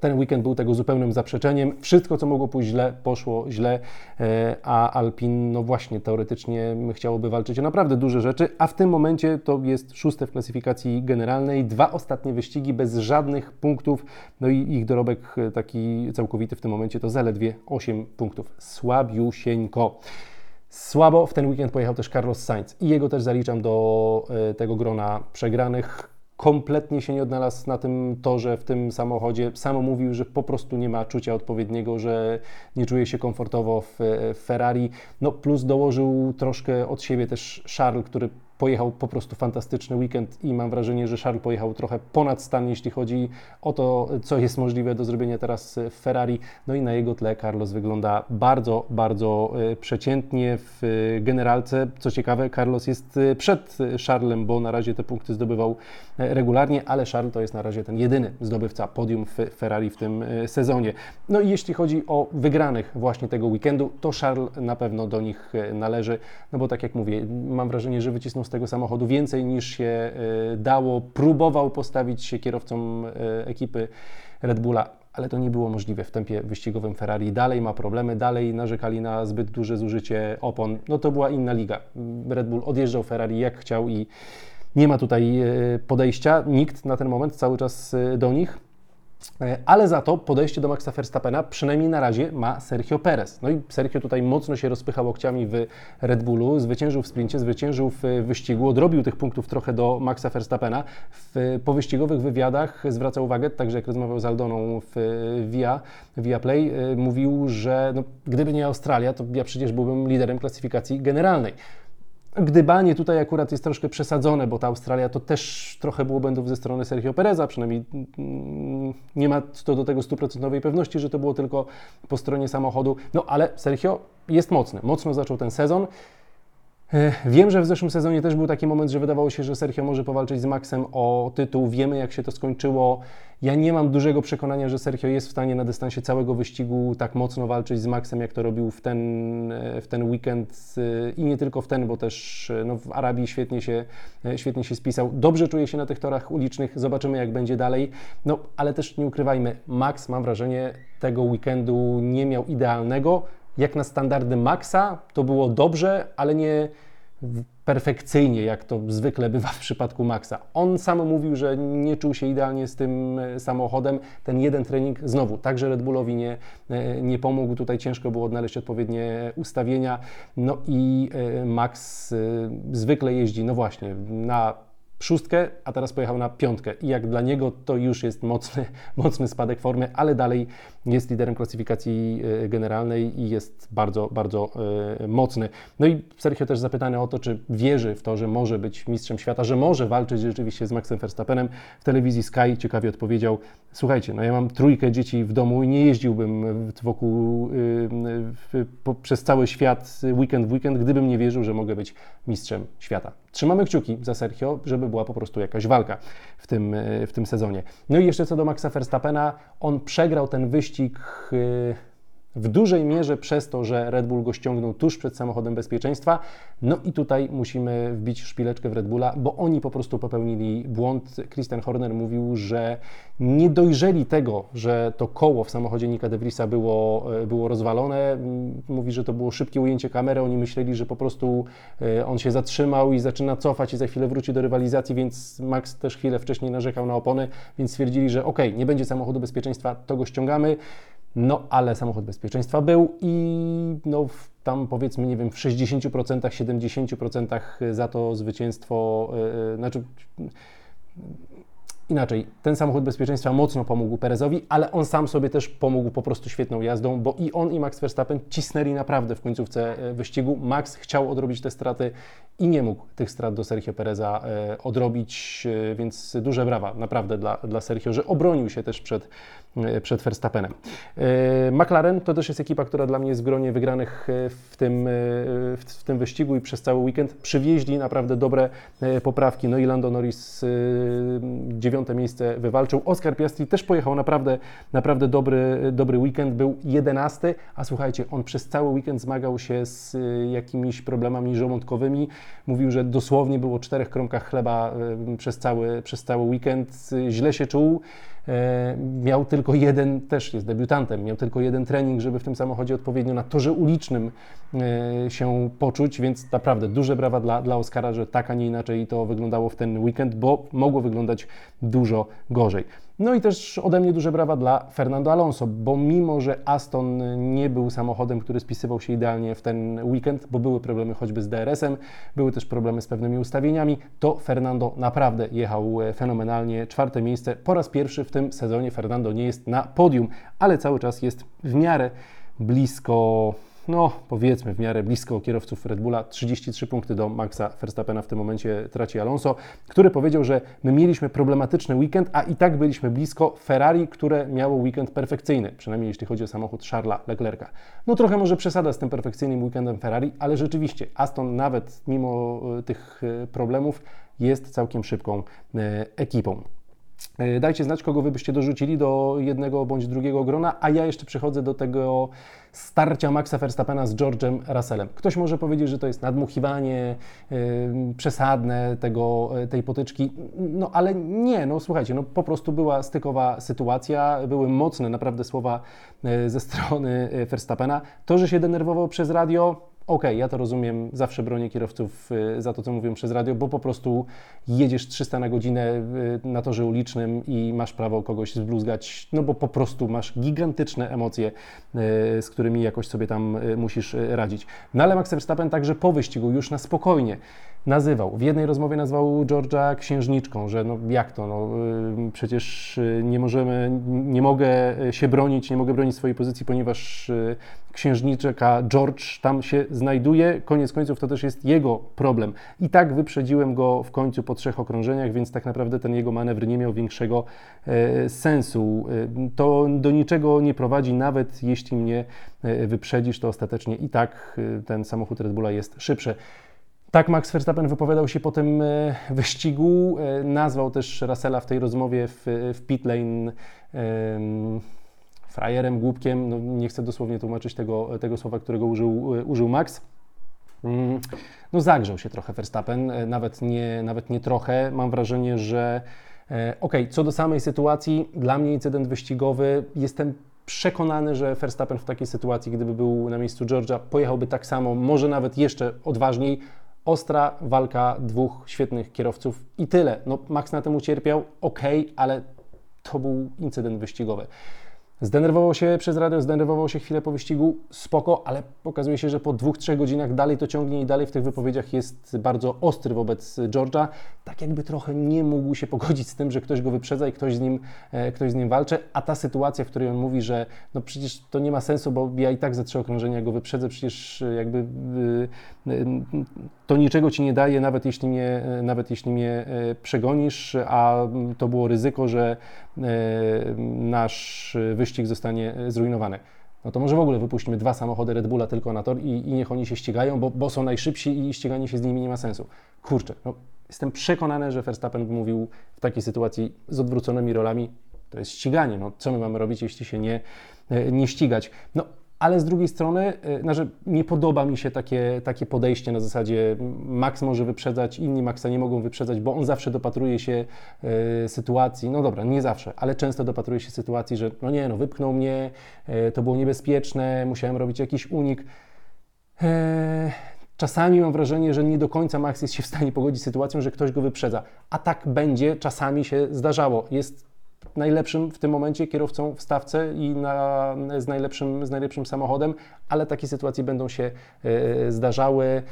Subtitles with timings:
[0.00, 1.80] ten weekend był tego zupełnym zaprzeczeniem.
[1.80, 3.80] Wszystko, co mogło pójść źle, poszło źle,
[4.20, 8.90] e, a Alpin, no właśnie, teoretycznie chciałoby walczyć o naprawdę duże rzeczy, a w tym
[8.90, 11.64] momencie to jest szóste w klasyfikacji generalnej.
[11.64, 14.04] Dwa ostatnie wyścigi bez żadnych punktów,
[14.40, 18.54] no i ich dorobek e, taki całkowity w tym momencie to zaledwie 8 punktów.
[18.58, 20.00] Słabiusieńko.
[20.68, 24.76] Słabo w ten weekend pojechał też Carlos Sainz i jego też zaliczam do e, tego
[24.76, 29.50] grona przegranych kompletnie się nie odnalazł na tym torze, w tym samochodzie.
[29.54, 32.38] Sam mówił, że po prostu nie ma czucia odpowiedniego, że
[32.76, 33.96] nie czuje się komfortowo w,
[34.34, 34.90] w Ferrari.
[35.20, 38.28] No plus dołożył troszkę od siebie też Charles, który
[38.62, 42.90] pojechał po prostu fantastyczny weekend i mam wrażenie, że Charles pojechał trochę ponad stan, jeśli
[42.90, 43.28] chodzi
[43.62, 46.38] o to, co jest możliwe do zrobienia teraz w Ferrari.
[46.66, 50.80] No i na jego tle Carlos wygląda bardzo, bardzo e, przeciętnie w
[51.20, 51.86] generalce.
[51.98, 55.76] Co ciekawe, Carlos jest e, przed Charlesem, bo na razie te punkty zdobywał
[56.18, 59.96] e, regularnie, ale Charles to jest na razie ten jedyny zdobywca podium w Ferrari w
[59.96, 60.92] tym sezonie.
[61.28, 65.52] No i jeśli chodzi o wygranych właśnie tego weekendu, to Charles na pewno do nich
[65.74, 66.18] należy,
[66.52, 70.12] no bo tak jak mówię, mam wrażenie, że wycisnął tego samochodu więcej niż się e,
[70.56, 71.00] dało.
[71.00, 73.88] Próbował postawić się kierowcom e, ekipy
[74.42, 77.32] Red Bulla, ale to nie było możliwe w tempie wyścigowym Ferrari.
[77.32, 80.78] Dalej ma problemy, dalej narzekali na zbyt duże zużycie opon.
[80.88, 81.80] No to była inna liga.
[82.28, 84.06] Red Bull odjeżdżał Ferrari jak chciał i
[84.76, 85.46] nie ma tutaj e,
[85.86, 86.44] podejścia.
[86.46, 88.71] Nikt na ten moment cały czas do nich.
[89.40, 93.42] E, ale za to podejście do Maxa Verstappena przynajmniej na razie ma Sergio Perez.
[93.42, 95.66] No i Sergio tutaj mocno się rozpychał łokciami w
[96.02, 100.84] Red Bullu, zwyciężył w sprincie, zwyciężył w wyścigu, odrobił tych punktów trochę do Maxa Verstappena.
[101.10, 104.96] W powyścigowych wywiadach zwraca uwagę, także jak rozmawiał z Aldoną w
[105.50, 105.80] Via,
[106.16, 111.00] Via Play, e, mówił, że no, gdyby nie Australia, to ja przecież byłbym liderem klasyfikacji
[111.00, 111.52] generalnej.
[112.36, 116.56] Gdybanie tutaj akurat jest troszkę przesadzone, bo ta Australia to też trochę było błędów ze
[116.56, 117.84] strony Sergio Pereza, przynajmniej
[118.18, 121.66] mm, nie ma to do tego stuprocentowej pewności, że to było tylko
[122.08, 122.96] po stronie samochodu.
[123.14, 125.86] No ale Sergio jest mocny, mocno zaczął ten sezon.
[126.94, 129.84] E, wiem, że w zeszłym sezonie też był taki moment, że wydawało się, że Sergio
[129.84, 131.68] może powalczyć z Maxem o tytuł.
[131.68, 133.00] Wiemy, jak się to skończyło.
[133.42, 137.14] Ja nie mam dużego przekonania, że Sergio jest w stanie na dystansie całego wyścigu tak
[137.14, 141.24] mocno walczyć z Maxem, jak to robił w ten, e, w ten weekend e, i
[141.24, 143.84] nie tylko w ten, bo też no, w Arabii świetnie się,
[144.36, 145.10] świetnie się spisał.
[145.12, 146.78] Dobrze czuje się na tych torach ulicznych.
[146.78, 147.90] Zobaczymy, jak będzie dalej.
[148.24, 153.22] No, ale też nie ukrywajmy, Max, mam wrażenie, tego weekendu nie miał idealnego
[153.58, 156.68] jak na standardy Maxa to było dobrze, ale nie
[157.64, 160.38] perfekcyjnie, jak to zwykle bywa w przypadku Maxa.
[160.54, 163.98] On sam mówił, że nie czuł się idealnie z tym e, samochodem.
[164.24, 166.36] Ten jeden trening znowu także Red Bullowi nie,
[166.70, 167.54] e, nie pomógł.
[167.54, 169.98] Tutaj ciężko było odnaleźć odpowiednie ustawienia.
[170.36, 172.14] No i e, Max
[172.72, 174.54] zwykle jeździ, no właśnie, na
[175.02, 176.74] szóstkę, a teraz pojechał na piątkę.
[176.82, 178.64] I jak dla niego to już jest mocny,
[178.96, 180.46] mocny spadek formy, ale dalej
[180.86, 184.50] jest liderem klasyfikacji e, generalnej i jest bardzo, bardzo
[185.00, 185.48] e, mocny.
[185.78, 189.18] No i Sergio też zapytany o to, czy wierzy w to, że może być mistrzem
[189.18, 191.48] świata, że może walczyć rzeczywiście z Maxem Verstappenem.
[191.80, 193.38] W telewizji Sky ciekawie odpowiedział,
[193.72, 196.44] słuchajcie, no ja mam trójkę dzieci w domu i nie jeździłbym
[196.82, 197.50] wokół
[198.54, 198.66] y,
[199.02, 201.94] przez cały świat weekend w weekend, gdybym nie wierzył, że mogę być
[202.26, 203.12] mistrzem świata.
[203.32, 205.98] Trzymamy kciuki za Sergio, żeby była po prostu jakaś walka
[206.38, 207.62] w tym, w tym sezonie.
[207.88, 210.92] No i jeszcze co do Maxa Verstappena, on przegrał ten wyścig y,
[212.36, 216.18] w dużej mierze przez to, że Red Bull go ściągnął tuż przed samochodem bezpieczeństwa.
[216.62, 221.16] No i tutaj musimy wbić szpileczkę w Red Bulla, bo oni po prostu popełnili błąd.
[221.30, 222.76] Christian Horner mówił, że
[223.20, 228.16] nie dojrzeli tego, że to koło w samochodzie Nika De było, e, było rozwalone.
[228.68, 230.20] Mówi, że to było szybkie ujęcie kamery.
[230.20, 231.44] Oni myśleli, że po prostu
[231.82, 235.76] e, on się zatrzymał i zaczyna cofać i za chwilę wróci do rywalizacji, więc Max
[235.76, 239.96] też chwilę wcześniej narzekał na opony, więc stwierdzili, że ok, nie będzie samochodu bezpieczeństwa, to
[239.96, 240.56] go ściągamy.
[241.16, 244.06] No, ale samochód bezpieczeństwa był i no,
[244.44, 247.40] tam powiedzmy, nie wiem, w 60%, 70%
[247.72, 249.08] za to zwycięstwo,
[249.50, 249.82] yy, znaczy
[251.88, 256.28] inaczej, ten samochód bezpieczeństwa mocno pomógł Perezowi, ale on sam sobie też pomógł po prostu
[256.28, 260.36] świetną jazdą, bo i on i Max Verstappen cisnęli naprawdę w końcówce e, wyścigu.
[260.36, 261.90] Max chciał odrobić te straty
[262.38, 264.22] i nie mógł tych strat do Sergio Pereza
[264.64, 269.08] odrobić, więc duże brawa naprawdę dla, dla Sergio, że obronił się też przed,
[269.82, 270.54] przed Verstappenem.
[271.52, 274.88] McLaren to też jest ekipa, która dla mnie jest w gronie wygranych w tym,
[275.66, 278.48] w tym wyścigu i przez cały weekend przywieźli naprawdę dobre
[279.02, 279.48] poprawki.
[279.48, 280.44] No i Lando Norris
[281.48, 282.82] dziewiąte miejsce wywalczył.
[282.84, 284.38] Oscar Piastri też pojechał naprawdę,
[284.72, 289.96] naprawdę dobry, dobry weekend, był jedenasty, a słuchajcie, on przez cały weekend zmagał się z
[290.32, 292.08] jakimiś problemami żołądkowymi.
[292.46, 294.74] Mówił, że dosłownie było czterech kromkach chleba
[295.18, 296.90] przez cały, przez cały weekend.
[297.08, 297.80] Źle się czuł.
[298.28, 302.74] E, miał tylko jeden, też jest debiutantem, miał tylko jeden trening, żeby w tym samochodzie
[302.74, 304.10] odpowiednio na torze ulicznym
[304.54, 308.86] e, się poczuć, więc naprawdę duże brawa dla, dla Oscara, że tak, a nie inaczej
[308.86, 311.28] to wyglądało w ten weekend, bo mogło wyglądać
[311.62, 312.64] dużo gorzej.
[312.98, 317.02] No i też ode mnie duże brawa dla Fernando Alonso, bo mimo, że Aston
[317.34, 321.28] nie był samochodem, który spisywał się idealnie w ten weekend, bo były problemy choćby z
[321.28, 321.76] DRS-em,
[322.16, 326.66] były też problemy z pewnymi ustawieniami, to Fernando naprawdę jechał fenomenalnie.
[326.66, 330.08] Czwarte miejsce po raz pierwszy w tym sezonie Fernando nie jest na podium,
[330.38, 331.90] ale cały czas jest w miarę
[332.40, 333.34] blisko
[333.68, 338.18] no powiedzmy w miarę blisko kierowców Red Bulla, 33 punkty do Maxa Verstappena w tym
[338.18, 339.36] momencie traci Alonso,
[339.68, 344.56] który powiedział, że my mieliśmy problematyczny weekend, a i tak byliśmy blisko Ferrari, które miało
[344.56, 347.48] weekend perfekcyjny, przynajmniej jeśli chodzi o samochód Charlesa Leclerca.
[347.86, 352.62] No trochę może przesada z tym perfekcyjnym weekendem Ferrari, ale rzeczywiście Aston nawet mimo e,
[352.62, 353.82] tych e, problemów
[354.20, 355.22] jest całkiem szybką
[355.54, 356.42] e, ekipą.
[357.18, 361.06] E, dajcie znać, kogo wy byście dorzucili do jednego bądź drugiego grona, a ja jeszcze
[361.06, 362.08] przechodzę do tego
[362.52, 364.88] starcia Maxa Verstappena z George'em Russellem.
[364.94, 366.96] Ktoś może powiedzieć, że to jest nadmuchiwanie
[367.30, 367.38] yy,
[367.96, 373.40] przesadne tego, e, tej potyczki, no ale nie, no słuchajcie, no po prostu była stykowa
[373.40, 375.60] sytuacja, były mocne naprawdę słowa
[376.04, 377.80] yy, ze strony Verstappena.
[378.06, 382.52] To, że się denerwował przez radio, okej, ja to rozumiem, zawsze bronię kierowców y, za
[382.52, 384.06] to, co mówią przez radio, bo po prostu
[384.48, 385.82] jedziesz 300 na godzinę
[386.24, 390.90] y, na torze ulicznym i masz prawo kogoś zbluzgać, no bo po prostu masz gigantyczne
[390.90, 391.32] emocje, y,
[392.22, 394.46] z którymi jakoś sobie tam musisz radzić.
[394.74, 397.16] No ale Max Verstappen także po wyścigu już na spokojnie
[397.66, 398.16] nazywał.
[398.16, 401.50] W jednej rozmowie nazwał Georgia księżniczką, że no jak to, no
[402.12, 407.10] przecież nie możemy, nie mogę się bronić, nie mogę bronić swojej pozycji, ponieważ
[407.72, 410.40] księżniczka George tam się znajduje.
[410.44, 412.32] Koniec końców to też jest jego problem.
[412.60, 416.46] I tak wyprzedziłem go w końcu po trzech okrążeniach, więc tak naprawdę ten jego manewr
[416.46, 417.24] nie miał większego
[417.66, 418.86] e, sensu.
[418.90, 422.04] E, to do niczego nie prowadzi, nawet jeśli mnie
[422.42, 426.14] e, wyprzedzisz, to ostatecznie i tak ten samochód Red Bulla jest szybszy.
[426.90, 428.62] Tak Max Verstappen wypowiadał się po tym
[429.10, 432.22] wyścigu, nazwał też Russella w tej rozmowie w,
[432.54, 433.32] w pit lane
[435.32, 439.80] frajerem, głupkiem, no nie chcę dosłownie tłumaczyć tego, tego słowa, którego użył, użył Max.
[440.64, 441.00] Mm,
[441.52, 444.70] no zagrzał się trochę Verstappen, e, nawet nie, nawet nie trochę.
[444.70, 445.80] Mam wrażenie, że
[446.30, 450.14] e, ok, co do samej sytuacji, dla mnie incydent wyścigowy, jestem
[450.46, 455.08] przekonany, że Verstappen w takiej sytuacji, gdyby był na miejscu George'a, pojechałby tak samo, może
[455.08, 456.40] nawet jeszcze odważniej.
[456.84, 460.00] Ostra walka dwóch świetnych kierowców i tyle.
[460.06, 461.60] No, Max na tym ucierpiał, ok,
[461.96, 462.22] ale
[462.82, 464.26] to był incydent wyścigowy.
[465.02, 469.32] Zdenerwował się przez radio, zdenerwował się chwilę po wyścigu, spoko, ale okazuje się, że po
[469.32, 473.38] dwóch, trzech godzinach dalej to ciągnie i dalej w tych wypowiedziach jest bardzo ostry wobec
[473.38, 473.88] George'a,
[474.24, 477.36] tak jakby trochę nie mógł się pogodzić z tym, że ktoś go wyprzedza i ktoś
[477.36, 477.60] z nim,
[477.92, 481.20] e, ktoś z nim walczy, a ta sytuacja, w której on mówi, że no przecież
[481.30, 484.58] to nie ma sensu, bo ja i tak za trzy okrążenia go wyprzedzę, przecież jakby
[485.66, 485.72] e,
[486.66, 491.06] to niczego Ci nie daje, nawet jeśli mnie, nawet jeśli mnie e, przegonisz, a
[491.38, 492.36] to było ryzyko, że
[493.66, 496.18] nasz wyścig wyścig zostanie e, zrujnowany.
[496.64, 499.32] No to może w ogóle wypuśćmy dwa samochody Red Bulla tylko na tor i, i
[499.32, 502.16] niech oni się ścigają, bo, bo, są najszybsi i ściganie się z nimi nie ma
[502.16, 502.46] sensu.
[502.82, 503.34] Kurczę, no,
[503.68, 507.70] jestem przekonany, że Verstappen mówił w takiej sytuacji z odwróconymi rolami,
[508.10, 510.20] to jest ściganie, no co my mamy robić, jeśli się nie,
[510.70, 511.50] e, nie ścigać.
[511.74, 511.84] No
[512.22, 513.12] ale z drugiej strony
[513.42, 518.48] znaczy, nie podoba mi się takie, takie podejście na zasadzie Max może wyprzedzać, inni Maxa
[518.48, 520.44] nie mogą wyprzedzać, bo on zawsze dopatruje się
[521.24, 524.76] y, sytuacji, no dobra, nie zawsze, ale często dopatruje się sytuacji, że no nie, no
[524.76, 525.50] wypchnął mnie,
[526.08, 528.40] y, to było niebezpieczne, musiałem robić jakiś unik.
[528.40, 529.46] Y,
[530.56, 533.60] czasami mam wrażenie, że nie do końca Max jest się w stanie pogodzić z sytuacją,
[533.60, 536.84] że ktoś go wyprzedza, a tak będzie, czasami się zdarzało.
[536.90, 537.31] Jest
[537.76, 542.54] najlepszym w tym momencie kierowcą w stawce i na, z, najlepszym, z najlepszym samochodem,
[542.88, 544.10] ale takie sytuacje będą się
[544.44, 545.62] e, zdarzały.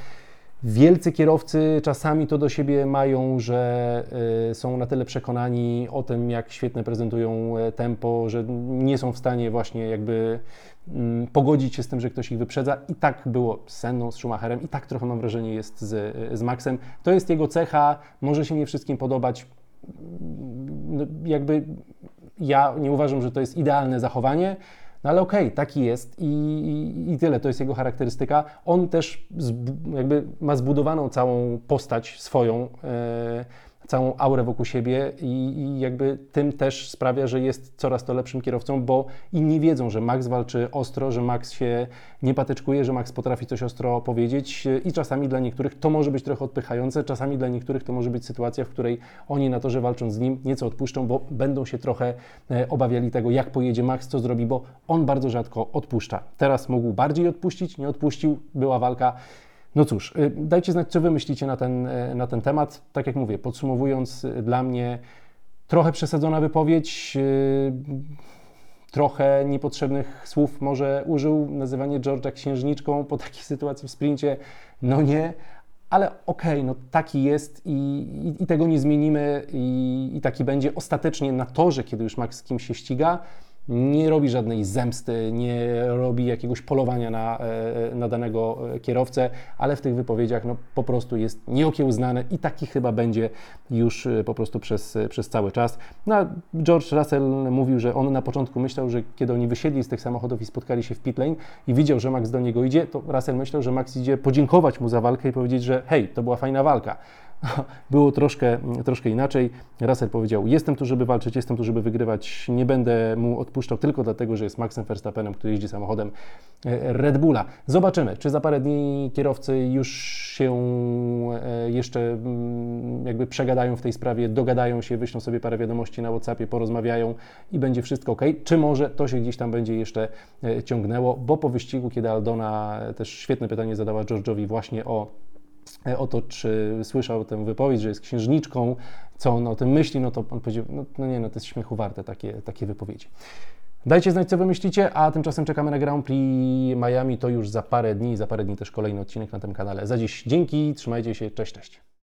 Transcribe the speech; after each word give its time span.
Wielcy 0.62 1.12
kierowcy 1.12 1.80
czasami 1.84 2.26
to 2.26 2.38
do 2.38 2.48
siebie 2.48 2.86
mają, 2.86 3.38
że 3.38 4.04
y, 4.50 4.54
są 4.54 4.76
na 4.76 4.86
tyle 4.86 5.04
przekonani 5.04 5.88
o 5.90 6.02
tym, 6.02 6.30
jak 6.30 6.52
świetne 6.52 6.84
prezentują 6.84 7.58
e, 7.58 7.72
tempo, 7.72 8.28
że 8.28 8.44
nie 8.68 8.98
są 8.98 9.12
w 9.12 9.18
stanie 9.18 9.50
właśnie 9.50 9.88
jakby 9.88 10.40
y, 10.88 10.92
pogodzić 11.32 11.74
się 11.74 11.82
z 11.82 11.88
tym, 11.88 12.00
że 12.00 12.10
ktoś 12.10 12.32
ich 12.32 12.38
wyprzedza. 12.38 12.78
I 12.88 12.94
tak 12.94 13.22
było 13.26 13.58
z 13.66 13.76
Senną, 13.76 14.10
z 14.10 14.14
Schumacherem 14.14 14.62
i 14.62 14.68
tak 14.68 14.86
trochę 14.86 15.06
mam 15.06 15.20
wrażenie 15.20 15.54
jest 15.54 15.80
z, 15.80 16.16
z 16.38 16.42
Maxem. 16.42 16.78
To 17.02 17.10
jest 17.10 17.30
jego 17.30 17.48
cecha, 17.48 17.98
może 18.20 18.44
się 18.44 18.54
nie 18.54 18.66
wszystkim 18.66 18.96
podobać, 18.96 19.46
no, 20.88 21.06
jakby 21.24 21.64
ja 22.40 22.74
nie 22.78 22.92
uważam, 22.92 23.22
że 23.22 23.32
to 23.32 23.40
jest 23.40 23.56
idealne 23.56 24.00
zachowanie, 24.00 24.56
no 25.04 25.10
ale 25.10 25.20
okej, 25.20 25.44
okay, 25.44 25.50
taki 25.50 25.84
jest 25.84 26.18
i, 26.18 26.24
i, 26.24 27.12
i, 27.12 27.18
tyle, 27.18 27.40
to 27.40 27.48
jest 27.48 27.60
jego 27.60 27.74
charakterystyka. 27.74 28.44
On 28.64 28.88
też 28.88 29.28
jakby 29.94 30.24
ma 30.40 30.56
zbudowaną 30.56 31.08
całą 31.08 31.58
postać 31.66 32.20
swoją. 32.20 32.60
Yy, 32.60 33.44
całą 33.90 34.16
aurę 34.18 34.44
wokół 34.44 34.64
siebie 34.64 35.12
i, 35.20 35.26
i, 35.26 35.80
jakby 35.80 36.18
tym 36.32 36.52
też 36.52 36.90
sprawia, 36.90 37.26
że 37.26 37.40
jest 37.40 37.72
coraz 37.76 38.04
to 38.04 38.14
lepszym 38.14 38.40
kierowcą, 38.40 38.82
bo 38.82 39.06
inni 39.32 39.60
wiedzą, 39.60 39.90
że 39.90 40.00
Max 40.00 40.26
walczy 40.26 40.68
ostro, 40.72 41.12
że 41.12 41.22
Max 41.22 41.52
się 41.52 41.86
nie 42.22 42.34
patyczkuje, 42.34 42.84
że 42.84 42.92
Max 42.92 43.12
potrafi 43.12 43.46
coś 43.46 43.62
ostro 43.62 44.00
powiedzieć 44.00 44.68
i 44.84 44.92
czasami 44.92 45.28
dla 45.28 45.40
niektórych 45.40 45.78
to 45.78 45.90
może 45.90 46.10
być 46.10 46.24
trochę 46.24 46.44
odpychające, 46.44 47.04
czasami 47.04 47.38
dla 47.38 47.48
niektórych 47.48 47.84
to 47.84 47.92
może 47.92 48.10
być 48.10 48.26
sytuacja, 48.26 48.64
w 48.64 48.68
której 48.68 48.98
oni 49.28 49.50
na 49.50 49.60
to, 49.60 49.70
że 49.70 49.80
walczą 49.80 50.10
z 50.10 50.18
nim, 50.18 50.40
nieco 50.44 50.66
odpuszczą, 50.66 51.06
bo 51.06 51.20
będą 51.30 51.64
się 51.64 51.78
trochę 51.78 52.14
e, 52.50 52.68
obawiali 52.68 53.10
tego, 53.10 53.30
jak 53.30 53.50
pojedzie 53.50 53.82
Max, 53.82 54.08
co 54.08 54.18
zrobi, 54.18 54.46
bo 54.46 54.62
on 54.88 55.06
bardzo 55.06 55.30
rzadko 55.30 55.68
odpuszcza. 55.72 56.22
Teraz 56.38 56.68
mógł 56.68 56.92
bardziej 56.92 57.28
odpuścić, 57.28 57.78
nie 57.78 57.88
odpuścił, 57.88 58.38
była 58.54 58.78
walka. 58.78 59.16
No 59.74 59.84
cóż, 59.84 60.12
y, 60.16 60.32
dajcie 60.36 60.72
znać, 60.72 60.88
co 60.88 61.00
Wy 61.00 61.10
myślicie 61.10 61.46
na 61.46 61.56
ten, 61.56 61.86
y, 61.86 62.14
na 62.14 62.26
ten 62.26 62.40
temat. 62.40 62.82
Tak 62.92 63.06
jak 63.06 63.16
mówię, 63.16 63.38
podsumowując, 63.38 64.24
y, 64.24 64.42
dla 64.42 64.62
mnie 64.62 64.98
trochę 65.68 65.92
przesadzona 65.92 66.40
wypowiedź, 66.40 67.18
trochę 68.90 69.44
niepotrzebnych 69.46 70.22
słów 70.28 70.60
może 70.60 71.04
użył. 71.06 71.48
Nazywanie 71.50 72.00
George'a 72.00 72.32
księżniczką 72.32 73.04
po 73.04 73.18
takiej 73.18 73.42
sytuacji 73.42 73.88
w 73.88 73.90
sprincie, 73.90 74.36
no 74.82 75.02
nie, 75.02 75.34
ale 75.90 76.06
okej, 76.26 76.52
okay, 76.52 76.64
no 76.64 76.74
taki 76.90 77.22
jest 77.22 77.62
i, 77.64 77.70
i, 77.70 78.42
i 78.42 78.46
tego 78.46 78.66
nie 78.66 78.80
zmienimy 78.80 79.46
i, 79.52 80.10
i, 80.14 80.20
taki 80.20 80.44
będzie 80.44 80.74
ostatecznie 80.74 81.32
na 81.32 81.46
torze, 81.46 81.84
kiedy 81.84 82.04
już 82.04 82.16
Max 82.16 82.36
z 82.36 82.42
kimś 82.42 82.66
się 82.66 82.74
ściga 82.74 83.18
nie 83.70 84.10
robi 84.10 84.28
żadnej 84.28 84.64
zemsty, 84.64 85.30
nie 85.32 85.84
robi 85.86 86.26
jakiegoś 86.26 86.62
polowania 86.62 87.10
na, 87.10 87.38
e, 87.38 87.94
na 87.94 88.08
danego 88.08 88.58
e, 88.74 88.80
kierowcę, 88.80 89.30
ale 89.58 89.76
w 89.76 89.80
tych 89.80 89.94
wypowiedziach 89.94 90.44
no, 90.44 90.56
po 90.74 90.82
prostu 90.82 91.16
jest 91.16 91.48
nieokiełznany 91.48 92.24
i 92.30 92.38
taki 92.38 92.66
chyba 92.66 92.92
będzie 92.92 93.30
już 93.70 94.06
e, 94.06 94.24
po 94.24 94.34
prostu 94.34 94.60
przez, 94.60 94.98
przez 95.08 95.28
cały 95.28 95.52
czas. 95.52 95.78
No, 96.06 96.16
George 96.62 96.92
Russell 96.92 97.22
mówił, 97.50 97.80
że 97.80 97.94
on 97.94 98.12
na 98.12 98.22
początku 98.22 98.60
myślał, 98.60 98.90
że 98.90 99.02
kiedy 99.16 99.32
oni 99.32 99.48
wysiedli 99.48 99.82
z 99.82 99.88
tych 99.88 100.00
samochodów 100.00 100.42
i 100.42 100.46
spotkali 100.46 100.82
się 100.82 100.94
w 100.94 101.00
pit 101.00 101.18
lane 101.18 101.34
i 101.66 101.74
widział, 101.74 102.00
że 102.00 102.10
Max 102.10 102.30
do 102.30 102.40
niego 102.40 102.64
idzie, 102.64 102.86
to 102.86 103.02
Russell 103.08 103.36
myślał, 103.36 103.62
że 103.62 103.72
Max 103.72 103.96
idzie 103.96 104.18
podziękować 104.18 104.80
mu 104.80 104.88
za 104.88 105.00
walkę 105.00 105.28
i 105.28 105.32
powiedzieć, 105.32 105.62
że 105.62 105.82
hej, 105.86 106.08
to 106.08 106.22
była 106.22 106.36
fajna 106.36 106.62
walka. 106.62 106.96
było 107.90 108.12
troszkę, 108.12 108.58
troszkę 108.84 109.10
inaczej. 109.10 109.50
Russell 109.80 110.08
powiedział: 110.08 110.46
Jestem 110.46 110.76
tu, 110.76 110.86
żeby 110.86 111.04
walczyć, 111.04 111.36
jestem 111.36 111.56
tu, 111.56 111.64
żeby 111.64 111.82
wygrywać. 111.82 112.48
Nie 112.48 112.66
będę 112.66 113.16
mu 113.16 113.40
odpuszczał 113.40 113.78
tylko 113.78 114.02
dlatego, 114.02 114.36
że 114.36 114.44
jest 114.44 114.58
Maxem 114.58 114.84
Verstappenem, 114.84 115.34
który 115.34 115.52
jeździ 115.52 115.68
samochodem 115.68 116.10
e, 116.66 116.92
Red 116.92 117.18
Bulla. 117.18 117.44
Zobaczymy, 117.66 118.16
czy 118.16 118.30
za 118.30 118.40
parę 118.40 118.60
dni 118.60 119.10
kierowcy 119.14 119.58
już 119.58 119.88
się 120.36 120.52
e, 121.42 121.70
jeszcze 121.70 122.00
mm, 122.00 123.06
jakby 123.06 123.26
przegadają 123.26 123.76
w 123.76 123.82
tej 123.82 123.92
sprawie, 123.92 124.28
dogadają 124.28 124.82
się, 124.82 124.96
wyślą 124.96 125.20
sobie 125.20 125.40
parę 125.40 125.58
wiadomości 125.58 126.02
na 126.02 126.10
WhatsAppie, 126.10 126.46
porozmawiają 126.46 127.14
i 127.52 127.58
będzie 127.58 127.82
wszystko 127.82 128.12
ok. 128.12 128.22
Czy 128.44 128.58
może 128.58 128.90
to 128.90 129.08
się 129.08 129.20
gdzieś 129.20 129.36
tam 129.36 129.50
będzie 129.50 129.76
jeszcze 129.76 130.08
e, 130.44 130.62
ciągnęło, 130.62 131.16
bo 131.16 131.36
po 131.36 131.48
wyścigu, 131.48 131.90
kiedy 131.90 132.10
Aldona 132.10 132.80
też 132.96 133.08
świetne 133.08 133.48
pytanie 133.48 133.76
zadała 133.76 134.02
George'owi 134.04 134.46
właśnie 134.46 134.84
o 134.84 135.06
o 135.98 136.06
to, 136.06 136.22
czy 136.22 136.78
słyszał 136.82 137.24
tę 137.24 137.44
wypowiedź, 137.44 137.80
że 137.80 137.88
jest 137.88 138.00
księżniczką, 138.00 138.76
co 139.16 139.30
on 139.30 139.46
o 139.46 139.56
tym 139.56 139.68
myśli, 139.68 140.00
no 140.00 140.10
to 140.10 140.24
on 140.30 140.40
powiedział, 140.40 140.64
no, 140.68 140.84
no 140.98 141.06
nie, 141.06 141.20
no 141.20 141.28
to 141.28 141.34
jest 141.34 141.46
śmiechu 141.46 141.76
warte 141.76 142.04
takie, 142.04 142.32
takie 142.32 142.66
wypowiedzi. 142.66 143.08
Dajcie 143.86 144.12
znać, 144.12 144.28
co 144.28 144.38
wy 144.38 144.46
myślicie, 144.46 144.92
a 144.94 145.10
tymczasem 145.10 145.44
czekamy 145.44 145.70
na 145.70 145.78
Grand 145.78 146.06
Prix 146.06 146.76
Miami, 146.76 147.18
to 147.18 147.28
już 147.28 147.48
za 147.48 147.62
parę 147.62 147.94
dni, 147.94 148.16
za 148.16 148.26
parę 148.26 148.44
dni 148.44 148.56
też 148.56 148.70
kolejny 148.70 149.00
odcinek 149.00 149.32
na 149.32 149.40
tym 149.40 149.52
kanale. 149.52 149.86
Za 149.86 149.98
dziś 149.98 150.22
dzięki, 150.22 150.74
trzymajcie 150.74 151.14
się, 151.14 151.30
cześć, 151.30 151.52
cześć. 151.52 151.89